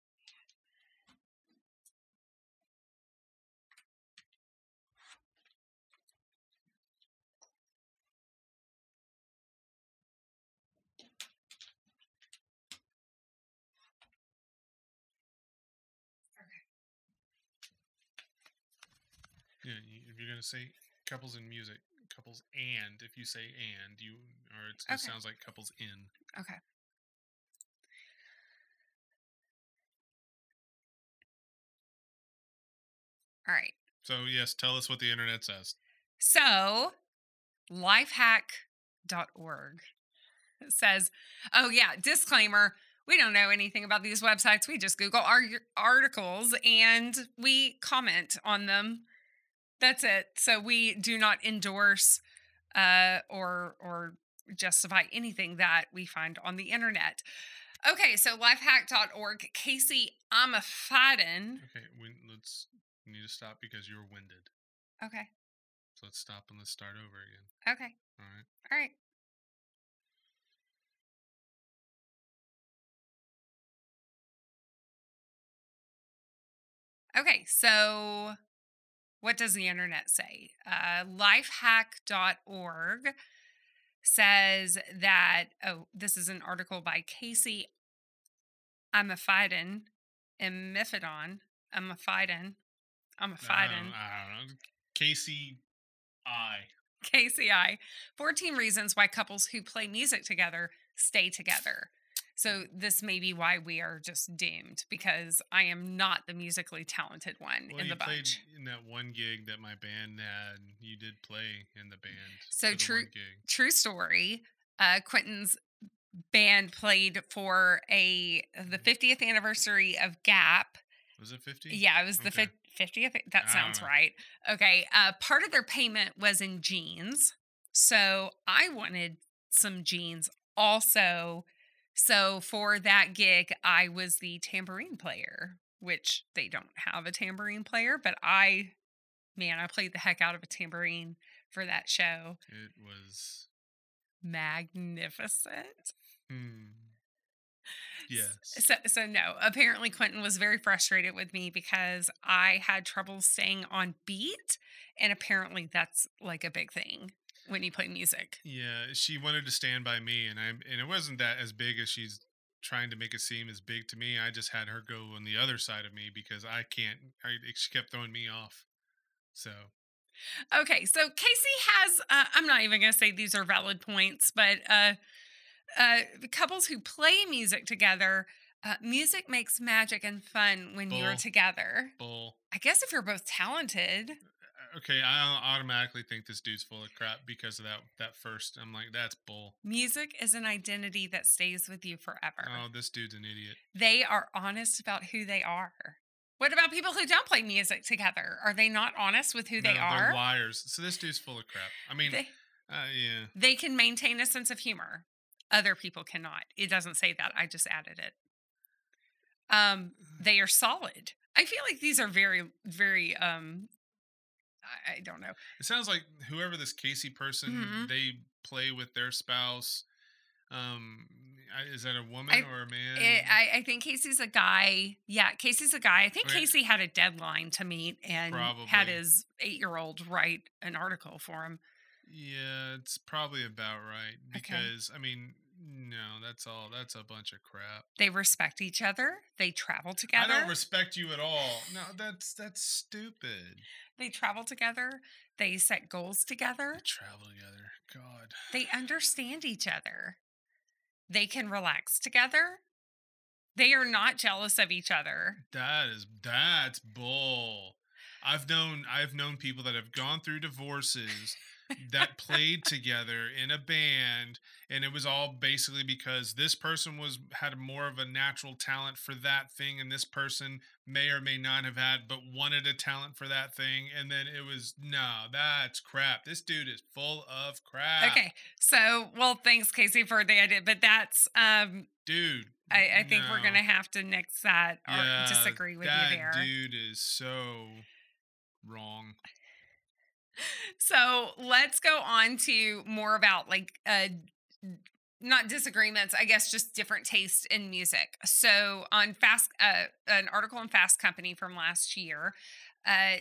[19.66, 19.80] Yeah,
[20.34, 20.72] you're gonna say
[21.08, 21.78] couples in music,
[22.16, 23.42] couples and if you say
[23.86, 24.14] and you
[24.50, 24.98] or it's, it Okay.
[24.98, 26.08] sounds like couples in.
[26.40, 26.56] Okay.
[33.48, 33.74] All right.
[34.02, 35.76] So yes, tell us what the internet says.
[36.20, 36.94] So,
[37.72, 39.80] lifehack.org
[40.70, 41.12] says,
[41.54, 42.74] oh, yeah, disclaimer.
[43.06, 44.66] We don't know anything about these websites.
[44.68, 45.42] We just Google our
[45.76, 49.02] articles and we comment on them.
[49.84, 50.28] That's it.
[50.38, 52.22] So we do not endorse
[52.74, 54.14] uh, or or
[54.56, 57.22] justify anything that we find on the internet.
[57.92, 59.50] Okay, so lifehack.org.
[59.54, 61.60] Casey Amafaden.
[61.68, 62.68] Okay, we, let's
[63.06, 64.48] we need to stop because you're winded.
[65.04, 65.28] Okay,
[65.96, 67.76] So let's stop and let's start over again.
[67.76, 68.46] okay, All right.
[68.72, 68.92] all right.
[77.18, 78.36] Okay, so
[79.24, 80.50] what does the internet say?
[80.68, 83.00] Uh, lifehack.org
[84.04, 87.68] says that, oh, this is an article by Casey
[88.94, 89.84] Amifidin,
[90.42, 91.40] Imifidon,
[91.74, 92.56] Amifidin,
[93.22, 93.70] Amifidin.
[93.70, 94.54] don't, I don't know.
[94.94, 95.60] Casey
[96.28, 96.68] I.
[97.06, 97.78] KCI
[98.18, 101.92] 14 reasons why couples who play music together stay together.
[102.36, 106.84] So, this may be why we are just doomed because I am not the musically
[106.84, 108.42] talented one Well, in you the played bunch.
[108.58, 110.60] in that one gig that my band had.
[110.82, 112.16] You did play in the band.
[112.50, 113.08] So true-
[113.48, 114.44] True story.
[114.80, 115.56] Uh, Quentin's
[116.32, 120.78] band played for a the 50th anniversary of Gap.
[121.20, 121.76] Was it fifty?
[121.78, 122.48] Yeah, it was the Okay.
[122.80, 123.16] 50th.
[123.32, 124.14] That sounds right.
[124.50, 124.86] Okay.
[124.92, 127.36] Uh, part of their payment was in jeans.
[127.72, 129.18] So I wanted
[129.52, 131.46] some jeans also.
[131.94, 137.64] So for that gig, I was the tambourine player, which they don't have a tambourine
[137.64, 138.72] player, but I,
[139.38, 141.16] man, I played the heck out of a tambourine
[141.50, 142.38] for that show.
[142.50, 143.48] It was.
[144.24, 145.94] Magnificent.
[146.30, 146.72] Hmm.
[148.10, 148.36] Yes.
[148.44, 149.36] So, so no.
[149.42, 154.58] Apparently, Quentin was very frustrated with me because I had trouble staying on beat,
[155.00, 157.12] and apparently, that's like a big thing
[157.48, 158.38] when you play music.
[158.44, 161.80] Yeah, she wanted to stand by me, and I and it wasn't that as big
[161.82, 162.20] as she's
[162.62, 164.18] trying to make it seem as big to me.
[164.18, 167.00] I just had her go on the other side of me because I can't.
[167.24, 168.66] I, she kept throwing me off.
[169.34, 169.52] So
[170.62, 172.02] Okay, so Casey has.
[172.10, 174.94] Uh, I'm not even going to say these are valid points, but uh,
[175.78, 176.00] uh,
[176.32, 178.28] couples who play music together.
[178.64, 181.92] Uh, music makes magic and fun when you're together.
[182.00, 182.38] bull.
[182.54, 184.12] I guess if you're both talented.
[184.78, 188.58] Okay, I automatically think this dude's full of crap because of that that first.
[188.62, 189.54] I'm like, that's bull.
[189.64, 192.48] Music is an identity that stays with you forever.
[192.48, 193.58] Oh, this dude's an idiot.
[193.76, 195.72] They are honest about who they are.
[196.40, 198.38] What about people who don't play music together?
[198.44, 200.08] Are they not honest with who they are?
[200.08, 200.64] They're liars.
[200.66, 201.70] So this dude's full of crap.
[201.90, 202.28] I mean, They,
[202.70, 203.26] uh, yeah.
[203.36, 205.06] they can maintain a sense of humor.
[205.52, 206.44] Other people cannot.
[206.58, 207.32] It doesn't say that.
[207.38, 208.14] I just added it.
[209.50, 211.12] Um, they are solid.
[211.36, 213.16] I feel like these are very, very.
[213.16, 213.70] Um,
[214.88, 215.34] I, I don't know.
[215.60, 217.88] It sounds like whoever this Casey person, Mhm.
[217.90, 218.12] they
[218.44, 219.84] play with their spouse.
[220.52, 221.08] Um,
[221.72, 222.98] is that a woman I- or a man?
[222.98, 224.98] It, I, I think Casey's a guy.
[225.08, 226.04] Yeah, Casey's a guy.
[226.04, 226.40] I think Okay.
[226.42, 228.34] Casey had a deadline to meet and
[228.68, 231.60] had his eight-year-old write an article for him.
[232.10, 234.42] yeah, it's probably about right Okay.
[234.56, 236.70] because I mean, no, that's all.
[236.72, 237.86] That's a bunch of crap.
[237.98, 239.20] They respect each other.
[239.38, 240.32] They travel together.
[240.34, 241.64] I don't respect you at all.
[241.74, 243.62] No, that's that's stupid.
[243.98, 245.02] They travel together.
[245.38, 246.76] They set goals together.
[246.76, 247.64] They travel together.
[247.94, 248.34] God.
[248.52, 250.18] They understand each other.
[251.10, 252.60] They can relax together.
[253.56, 255.46] They are not jealous of each other.
[255.52, 257.76] That is that's bull.
[258.26, 261.36] I've known I've known people that have gone through divorces
[261.92, 267.20] that played together in a band and it was all basically because this person was
[267.34, 271.38] had more of a natural talent for that thing and this person may or may
[271.38, 275.26] not have had but wanted a talent for that thing and then it was no
[275.32, 278.34] that's crap this dude is full of crap Okay.
[278.60, 280.62] So, well, thanks, Casey, for the idea.
[280.64, 284.96] But that's, um, dude I, I think we're going to have to nix that or
[284.96, 286.32] Yeah, disagree with you there.
[286.34, 287.68] dude is so
[288.68, 289.14] wrong
[290.78, 294.10] So let's go on to more about like uh
[295.22, 298.18] not disagreements, I guess just different tastes in music.
[298.26, 302.34] So on Fast uh an article in Fast Company from last year
[302.86, 303.18] uh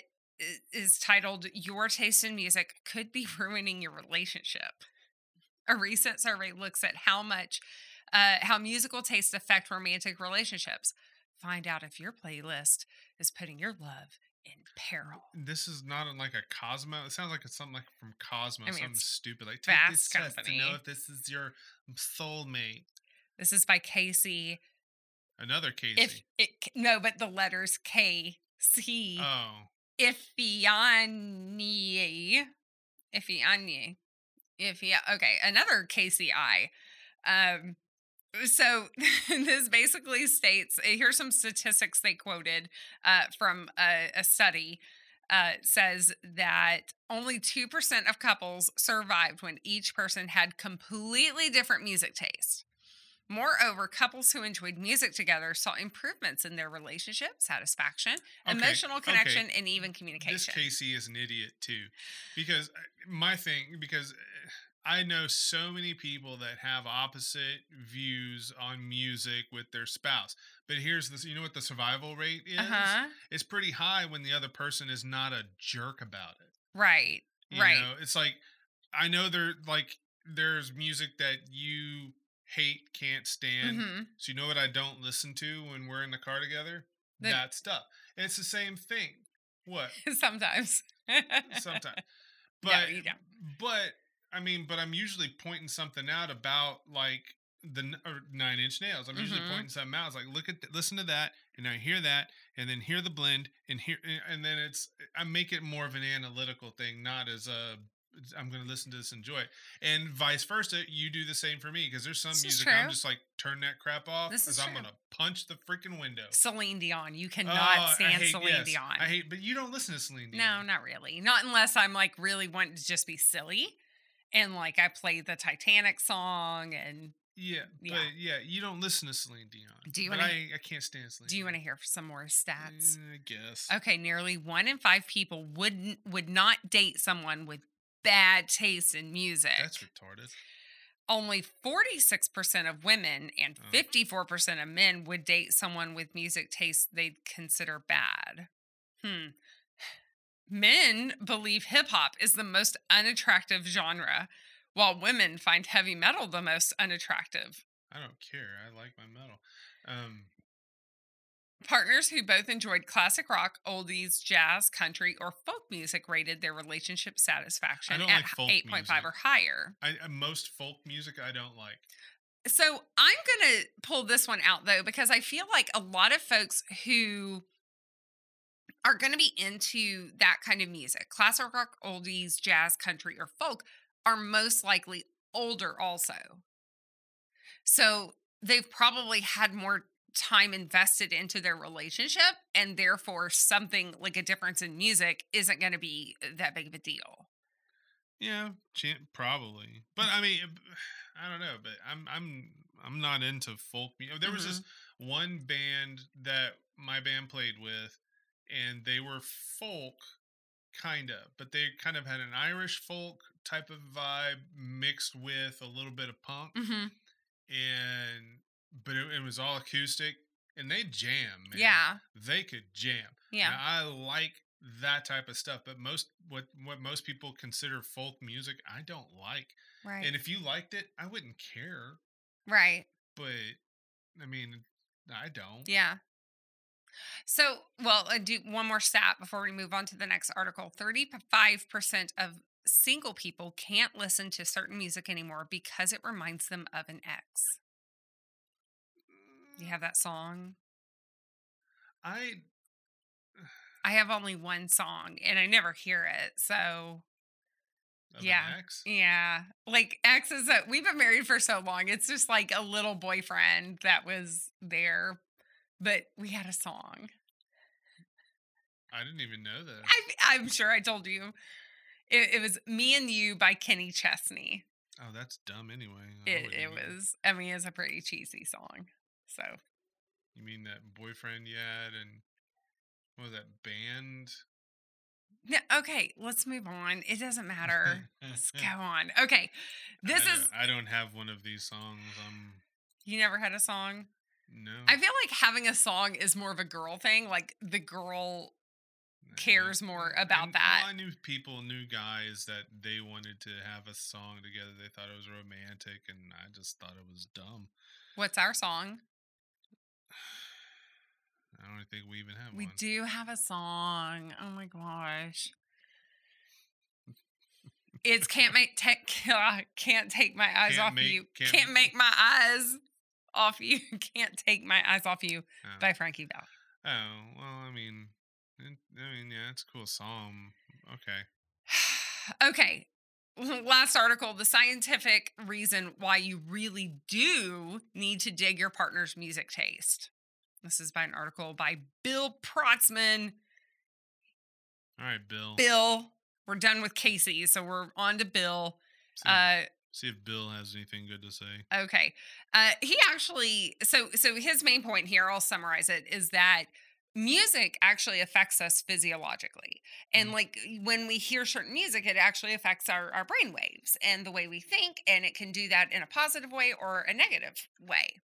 [0.73, 4.73] is titled Your Taste in Music Could Be Ruining Your Relationship.
[5.69, 7.61] A recent survey looks at how much
[8.13, 10.95] uh how musical tastes affect romantic relationships.
[11.41, 12.87] Find out if your playlist
[13.19, 15.23] is putting your love in peril.
[15.35, 17.05] This is not in like a Cosmo.
[17.07, 19.47] It sounds like it's something like from Cosmo, I mean, something stupid.
[19.47, 21.55] Like take this Fast test to know if this is your
[21.95, 22.85] soulmate.
[23.39, 24.61] This is by Casey
[25.39, 26.01] Another Casey.
[26.01, 29.69] If it no, but the letters K C oh,
[30.01, 30.29] Ifiani
[33.15, 33.97] Ifiani
[34.61, 36.71] Ifia okay, another KCI.
[37.27, 37.77] Um
[38.45, 38.89] so
[39.29, 42.69] this basically states uh, here's some statistics they quoted
[43.05, 44.81] uh, from a, a study
[45.31, 47.67] uh, says that only 2%
[48.09, 52.65] of couples survived when each person had completely different music tastes
[53.33, 58.17] Moreover, couples who enjoyed music together saw improvements in their relationship, satisfaction,
[58.47, 59.13] Okay, emotional okay.
[59.13, 60.53] connection, and even communication.
[60.55, 60.65] this.
[60.65, 61.85] Casey is an idiot too,
[62.37, 64.15] because uh, my thing because.
[64.85, 67.61] I know so many people that have opposite
[67.93, 70.35] views on music with their spouse.
[70.67, 72.59] But here's this you know what the survival rate is?
[72.59, 73.07] Uh-huh.
[73.31, 76.79] It's pretty high when the other person is not a jerk about it.
[76.79, 77.23] Right.
[77.51, 77.79] You right.
[77.79, 78.35] know, it's like
[78.99, 79.97] I know there like
[80.35, 82.13] there's music that you
[82.57, 83.79] hate, can't stand.
[83.79, 84.07] Mhm.
[84.19, 86.87] So you know what I don't listen to when we're in the car together?
[87.21, 87.83] The- that stuff.
[88.17, 89.11] And it's the same thing.
[89.65, 89.91] What?
[90.19, 90.83] Sometimes.
[91.61, 91.97] Sometimes.
[92.65, 93.17] No, But you don't.
[93.59, 93.91] but
[94.33, 97.23] I mean, but I'm usually pointing something out about like
[97.63, 99.09] the or nine inch nails.
[99.09, 99.49] I'm usually Mhm.
[99.51, 100.09] pointing something out.
[100.09, 103.01] It's like look at th- listen to that, and I hear that, and then hear
[103.01, 106.03] the blend, and hear, eh, and then it's eh, I make it more of an
[106.03, 107.79] analytical thing, not as a
[108.37, 109.49] I'm going to listen to this, enjoy it,
[109.81, 110.83] and vice versa.
[110.87, 113.61] You do the same for me because there's some This music I'm just like turn
[113.61, 116.27] that crap off because I'm going to punch the freaking window.
[116.31, 117.15] Celine Dion.
[117.15, 118.97] You cannot ah, I stand hate- Celine yes, Dion.
[119.01, 120.45] I hate, but you don't listen to Celine Dion.
[120.45, 121.23] No, not really.
[121.23, 123.69] Not unless I'm like really wanting to just be silly.
[124.33, 127.95] And like I play the Titanic song and Yeah, Yeah.
[127.97, 129.73] but yeah, you don't listen to Celine Dion.
[129.91, 131.29] Do you wanna- I, I can't stand Celine.
[131.29, 132.97] do you want to hear some more stats?
[132.99, 133.69] Eh, I guess.
[133.73, 137.61] Okay, nearly one in five people wouldn't would not date someone with
[138.05, 139.53] bad taste in music.
[139.59, 140.31] That's retarded.
[141.09, 143.71] Only 46% of women and Oh.
[143.73, 148.49] 54% of men would date someone with music taste they'd consider bad.
[149.03, 149.29] Hmm.
[150.53, 154.29] Men believe hip hop is the most unattractive genre,
[154.75, 157.65] while women find heavy metal the most unattractive.
[157.91, 158.51] I don't care.
[158.63, 159.39] I like my metal.
[159.89, 160.25] Um,
[161.67, 167.19] Partners who both enjoyed classic rock, oldies, jazz, country, or folk music rated their relationship
[167.19, 168.89] satisfaction at like 8.5 music.
[169.05, 169.75] or higher.
[169.81, 171.79] I uh, most folk music I don't like.
[172.47, 172.65] So
[172.99, 176.21] I'm going to pull this one out though, because I feel like a lot of
[176.21, 177.45] folks who
[178.85, 183.27] are going to be into that kind of music, classic rock, oldies, jazz, country, or
[183.27, 183.63] folk,
[184.05, 186.15] are most likely older also.
[187.65, 194.23] So they've probably had more time invested into their relationship and therefore something like a
[194.23, 197.29] difference in music isn't going to be that big of a deal.
[198.21, 198.51] Yeah,
[199.13, 199.83] probably.
[199.97, 200.39] But I mean,
[201.23, 201.57] I don't know.
[201.63, 202.51] But I'm I'm
[202.85, 204.21] I'm not into folk music.
[204.21, 205.09] There was this Mm-hmm.
[205.09, 207.99] one band that my band played with,
[208.53, 209.97] and they were folk,
[210.81, 215.61] kind of, but they kind of had an Irish folk type of vibe mixed with
[215.63, 216.87] a little bit of punk, hmm
[217.49, 218.39] and
[218.85, 220.15] but it, it was all acoustic,
[220.57, 221.59] and they jam, man.
[221.61, 221.95] Yeah.
[222.27, 223.17] they could jam.
[223.31, 223.51] Yeah.
[223.51, 224.33] Now, I like
[224.81, 229.09] that type of stuff, but most what what most people consider folk music, I don't
[229.21, 229.49] like.
[229.85, 230.07] Right.
[230.07, 231.99] And if you liked it, I wouldn't care.
[232.49, 232.85] right.
[233.17, 233.59] But
[234.23, 234.61] I mean,
[235.11, 235.67] I don't.
[235.69, 235.97] Yeah.
[237.27, 240.73] So, well, uh, do one more stat before we move on to the next article.
[240.77, 246.89] 35% of single people can't listen to certain music anymore because it reminds them of
[246.89, 247.59] an ex.
[249.59, 250.57] You have that song?
[252.05, 252.43] I
[253.85, 256.35] I have only one song and I never hear it.
[256.37, 257.03] So,
[258.15, 258.55] of Yeah.
[258.59, 258.83] ex?
[258.85, 259.45] yeah.
[259.67, 261.89] Like exes that we've been married for so long.
[261.89, 265.21] It's just like a little boyfriend that was there,
[265.83, 267.11] but we had a song.
[268.93, 269.83] I didn't even know that.
[269.87, 271.33] I, I'm sure I told you.
[272.11, 274.65] It, it was Me and You by Kenny Chesney.
[275.01, 276.13] oh, that's dumb anyway.
[276.27, 278.87] I It, it was, I mean, it's a pretty cheesy song.
[279.27, 279.43] So,
[280.37, 282.21] You mean that boyfriend you had and
[283.17, 284.31] what was that band?
[285.45, 287.03] yeah, okay, let's move on.
[287.09, 288.11] It doesn't matter.
[288.23, 289.11] let's go on.
[289.23, 289.51] Okay.
[290.03, 292.01] This I is, I don't have one of these songs.
[292.27, 292.53] I'm
[293.05, 294.07] you never had a song?
[294.55, 294.73] No.
[294.89, 297.29] I feel like having a song is more of a girl thing.
[297.29, 298.53] Like the girl,
[299.37, 300.81] cares more about I- that.
[300.85, 304.73] well, I knew people, knew guys that they wanted to have a song together.
[304.81, 307.69] They thought it was romantic, and I just thought it was dumb.
[308.17, 308.99] what's our song?
[311.59, 312.75] I don't think we even have We one.
[312.77, 314.35] do have a song.
[314.41, 315.51] Oh my gosh.
[318.05, 319.07] It's can't make take
[319.77, 321.27] can't take my eyes Can't off make- you.
[321.37, 322.77] can't Can't, make my eyes
[323.35, 323.79] off you.
[324.17, 325.69] Can't take my eyes off you Oh.
[325.81, 326.47] by Frankie Valli.
[326.85, 328.09] Oh well, I mean,
[328.59, 330.53] it, I mean, yeah, it's a cool song.
[330.93, 331.23] Okay,
[332.49, 332.87] okay.
[333.65, 339.51] Last article the scientific reason why you really do need to dig your partner's music
[339.51, 340.11] taste.
[340.63, 343.33] This is by an article by Bill Protzman.
[345.01, 345.57] all right, Bill.
[345.57, 346.11] Bill,
[346.47, 348.77] we're done with Casey, so we're on to Bill.
[349.25, 351.65] If, Uh, see if Bill has anything good to say.
[351.73, 352.15] Okay.
[352.53, 356.65] Uh he actually so so his main point here, I'll summarize it, is that
[357.15, 359.83] music actually affects us physiologically.
[360.15, 360.33] And Mhm.
[360.33, 364.31] like when we hear certain music, it actually affects our, our brain waves and the
[364.33, 367.69] way we think, and it can do that in a positive way or a negative
[367.79, 368.23] way.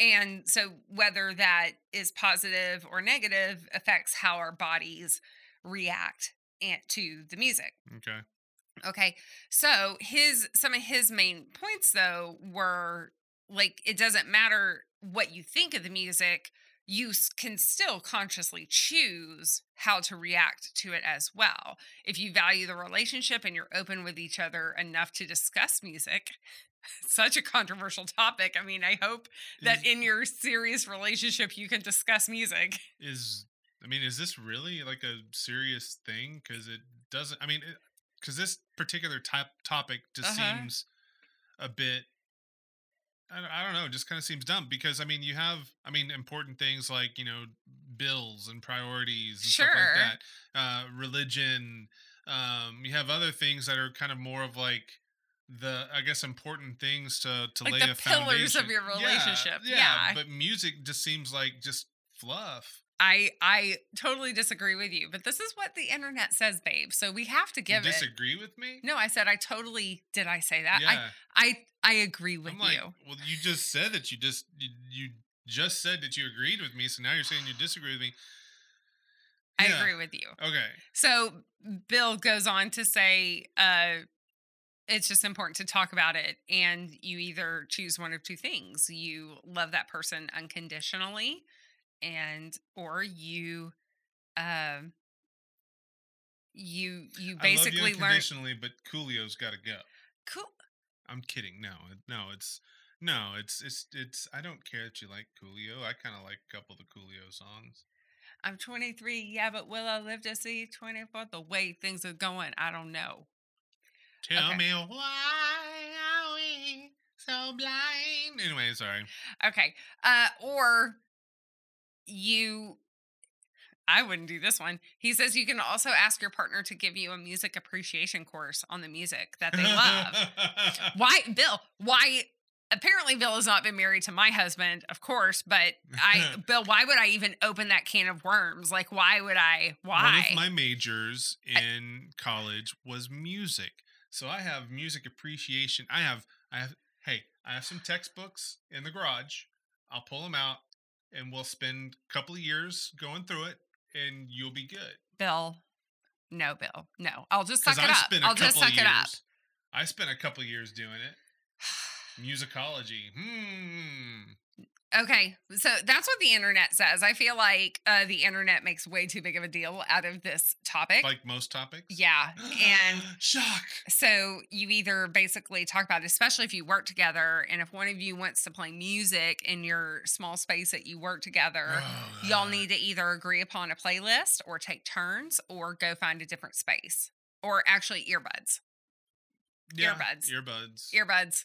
[0.00, 5.20] And so whether that is positive or negative affects how our bodies
[5.62, 7.74] react and to the music.
[7.98, 8.20] Okay.
[8.86, 9.16] Okay.
[9.50, 13.12] So his some of his main points though were
[13.48, 16.50] like it doesn't matter what you think of the music,
[16.86, 21.76] you can still consciously choose how to react to it as well.
[22.04, 26.32] If you value the relationship and you're open with each other enough to discuss music,
[27.06, 28.56] such a controversial topic.
[28.60, 29.28] I mean, I hope
[29.62, 32.78] that Is- in your serious relationship you can discuss music.
[33.00, 33.46] is
[33.82, 36.40] I mean, is this really like a serious thing?
[36.46, 37.38] Because it doesn't.
[37.42, 37.60] I mean,
[38.24, 40.56] because this particular type topic just Uh-huh.
[40.58, 40.86] seems
[41.58, 42.04] a bit.
[43.30, 43.88] I don't, I don't know.
[43.88, 47.18] Just kind of seems dumb because I mean, you have I mean important things like
[47.18, 47.44] you know
[47.96, 50.18] bills and priorities and stuff like that.
[50.54, 51.88] Uh, religion.
[52.26, 54.84] Um, you have other things that are kind of more of like
[55.48, 58.70] the I guess important things to to Like lay the a pillars of foundation.
[58.70, 59.60] your Yeah, relationship.
[59.64, 60.14] Yeah, Yeah.
[60.14, 62.82] but music just seems like just fluff.
[63.04, 66.92] I I totally disagree with you, but this is what the internet says, babe.
[66.92, 67.92] So we have to give you it.
[67.92, 68.80] disagree with me?
[68.82, 70.26] No, I said I totally did.
[70.26, 70.80] I say that?
[70.80, 71.10] yeah.
[71.36, 72.94] I I I agree with like, you.
[73.06, 75.10] well, you just said that you just you, you
[75.46, 78.14] just said that you agreed with me, so now you're saying you disagree with me.
[79.58, 80.28] I Yeah, agree with you.
[80.42, 80.68] Okay.
[80.94, 81.30] So
[81.86, 84.06] Bill goes on to say, uh,
[84.88, 88.88] it's just important to talk about it, and you either choose one of two things:
[88.88, 91.42] you love that person unconditionally,
[92.02, 93.72] and or you,
[94.36, 94.92] um,
[96.52, 98.58] you you basically I you learn.
[98.60, 99.78] but Coolio's got to go.
[100.26, 100.44] Cool.
[101.08, 101.60] I'm kidding.
[101.60, 101.74] No,
[102.08, 102.60] no, it's
[103.00, 104.28] no, it's it's it's.
[104.32, 105.82] I don't care that you like Coolio.
[105.82, 107.84] I kind of like a couple of the Coolio songs.
[108.42, 109.20] I'm 23.
[109.20, 111.26] Yeah, but will I live to see 24?
[111.30, 113.26] The way things are going, I don't know.
[114.22, 114.56] Tell Okay.
[114.58, 115.12] me why
[116.00, 118.40] are we so blind?
[118.42, 119.04] Anyway, sorry.
[119.46, 119.74] Okay.
[120.02, 120.96] Uh, or
[122.06, 122.76] you
[123.86, 124.80] I wouldn't do this one.
[124.98, 128.64] He says you can also ask your partner to give you a music appreciation course
[128.70, 130.14] on the music that they love.
[130.96, 131.60] why, Bill?
[131.78, 132.24] Why?
[132.70, 136.84] Apparently, Bill has not been married to my husband, of course, but I, Bill, why
[136.84, 138.72] would I even open that can of worms?
[138.72, 139.76] Like, why would I?
[139.82, 140.02] Why?
[140.02, 143.72] One of my majors in college was music.
[144.10, 145.86] So I have music appreciation.
[145.90, 146.74] I have, I have,
[147.04, 149.42] hey, I have some textbooks in the garage.
[149.90, 150.58] I'll pull them out
[151.14, 153.56] and we'll spend a couple of years going through it
[153.94, 154.98] and you'll be good.
[155.18, 155.56] Bill,
[156.30, 157.26] no, Bill, no.
[157.30, 158.12] I'll just suck it up.
[158.22, 159.06] I'll just suck years, it up.
[159.72, 161.16] I spent a couple of years doing it.
[162.20, 163.10] Musicology.
[163.16, 164.32] Hmm.
[164.96, 167.02] Okay, so that's what the internet says.
[167.02, 170.22] I feel like uh, the internet makes way too big of a deal out of
[170.22, 171.02] this topic.
[171.02, 171.86] Like most topics?
[171.88, 172.30] Yeah.
[172.38, 173.64] And shock.
[173.88, 177.88] So you either basically talk about, it, especially if you work together, and if one
[177.88, 182.28] of you wants to play music in your small space that you work together, oh,
[182.28, 186.26] y'all need to either agree upon a playlist or take turns or go find a
[186.26, 187.10] different space
[187.42, 188.60] or actually earbuds.
[189.74, 190.30] Yeah, earbuds.
[190.30, 190.94] Earbuds.
[190.94, 191.44] Earbuds.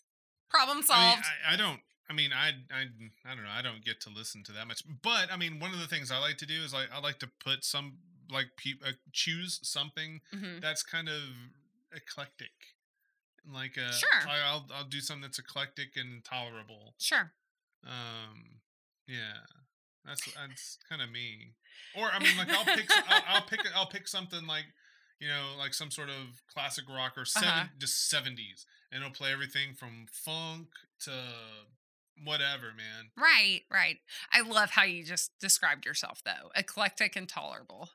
[0.50, 1.00] Problem solved.
[1.02, 1.80] I, mean, I, I don't
[2.10, 2.86] I mean, I, I,
[3.26, 3.52] I don't know.
[3.52, 6.12] I don't get to listen to that much, but I mean, one of the things
[6.12, 7.98] I like to do is like I like to put some
[8.32, 10.60] like pe- uh, choose something mm-hmm.
[10.60, 11.22] that's kind of
[11.96, 12.52] eclectic,
[13.52, 14.28] like uh, sure.
[14.28, 16.96] I, will I'll do something that's eclectic and tolerable.
[17.00, 17.32] Sure.
[17.86, 18.60] Um.
[19.08, 19.46] Yeah.
[20.06, 21.54] That's that's kind of me.
[21.96, 24.66] Or I mean, like I'll pick I'll, I'll pick I'll pick something like
[25.20, 27.66] you know, like some sort of classic rock or 7 uh-huh.
[27.78, 30.68] just seventies, and it'll play everything from funk
[31.02, 31.12] to
[32.24, 33.12] whatever, man.
[33.18, 33.98] Right, right.
[34.34, 36.52] I love how you just described yourself though.
[36.56, 37.90] Eclectic and tolerable.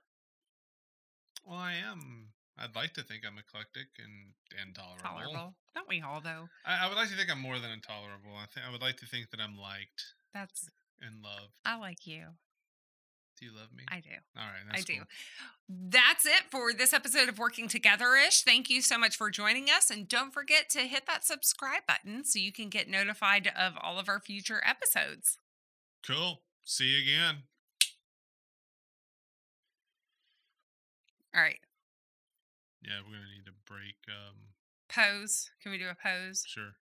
[1.47, 2.29] Well, I am.
[2.59, 5.03] I'd like to think I'm eclectic and and tolerable.
[5.03, 5.55] Tolerable.
[5.75, 6.49] Don't we all though?
[6.64, 8.37] I, I would like to think I'm more than intolerable.
[8.37, 10.14] I think I would like to think that I'm liked.
[10.33, 10.68] That's
[11.01, 11.53] and loved.
[11.64, 12.39] I like you.
[13.39, 13.85] Do you love me?
[13.89, 14.11] I do.
[14.37, 14.78] All right.
[14.78, 15.03] I do.
[15.68, 18.43] That's it for this episode of Working Together ish.
[18.43, 19.91] Thank you so much for joining us.
[19.91, 23.99] And don't forget to hit that subscribe button so you can get notified of all
[23.99, 25.39] of our future episodes.
[26.07, 26.43] Cool.
[26.64, 27.43] See you again.
[31.35, 31.59] All right.
[32.82, 33.97] Yeah, we're going to need to break.
[34.09, 34.37] Um...
[34.89, 35.51] Pose.
[35.62, 36.45] Can we do a pose?
[36.47, 36.74] Sure.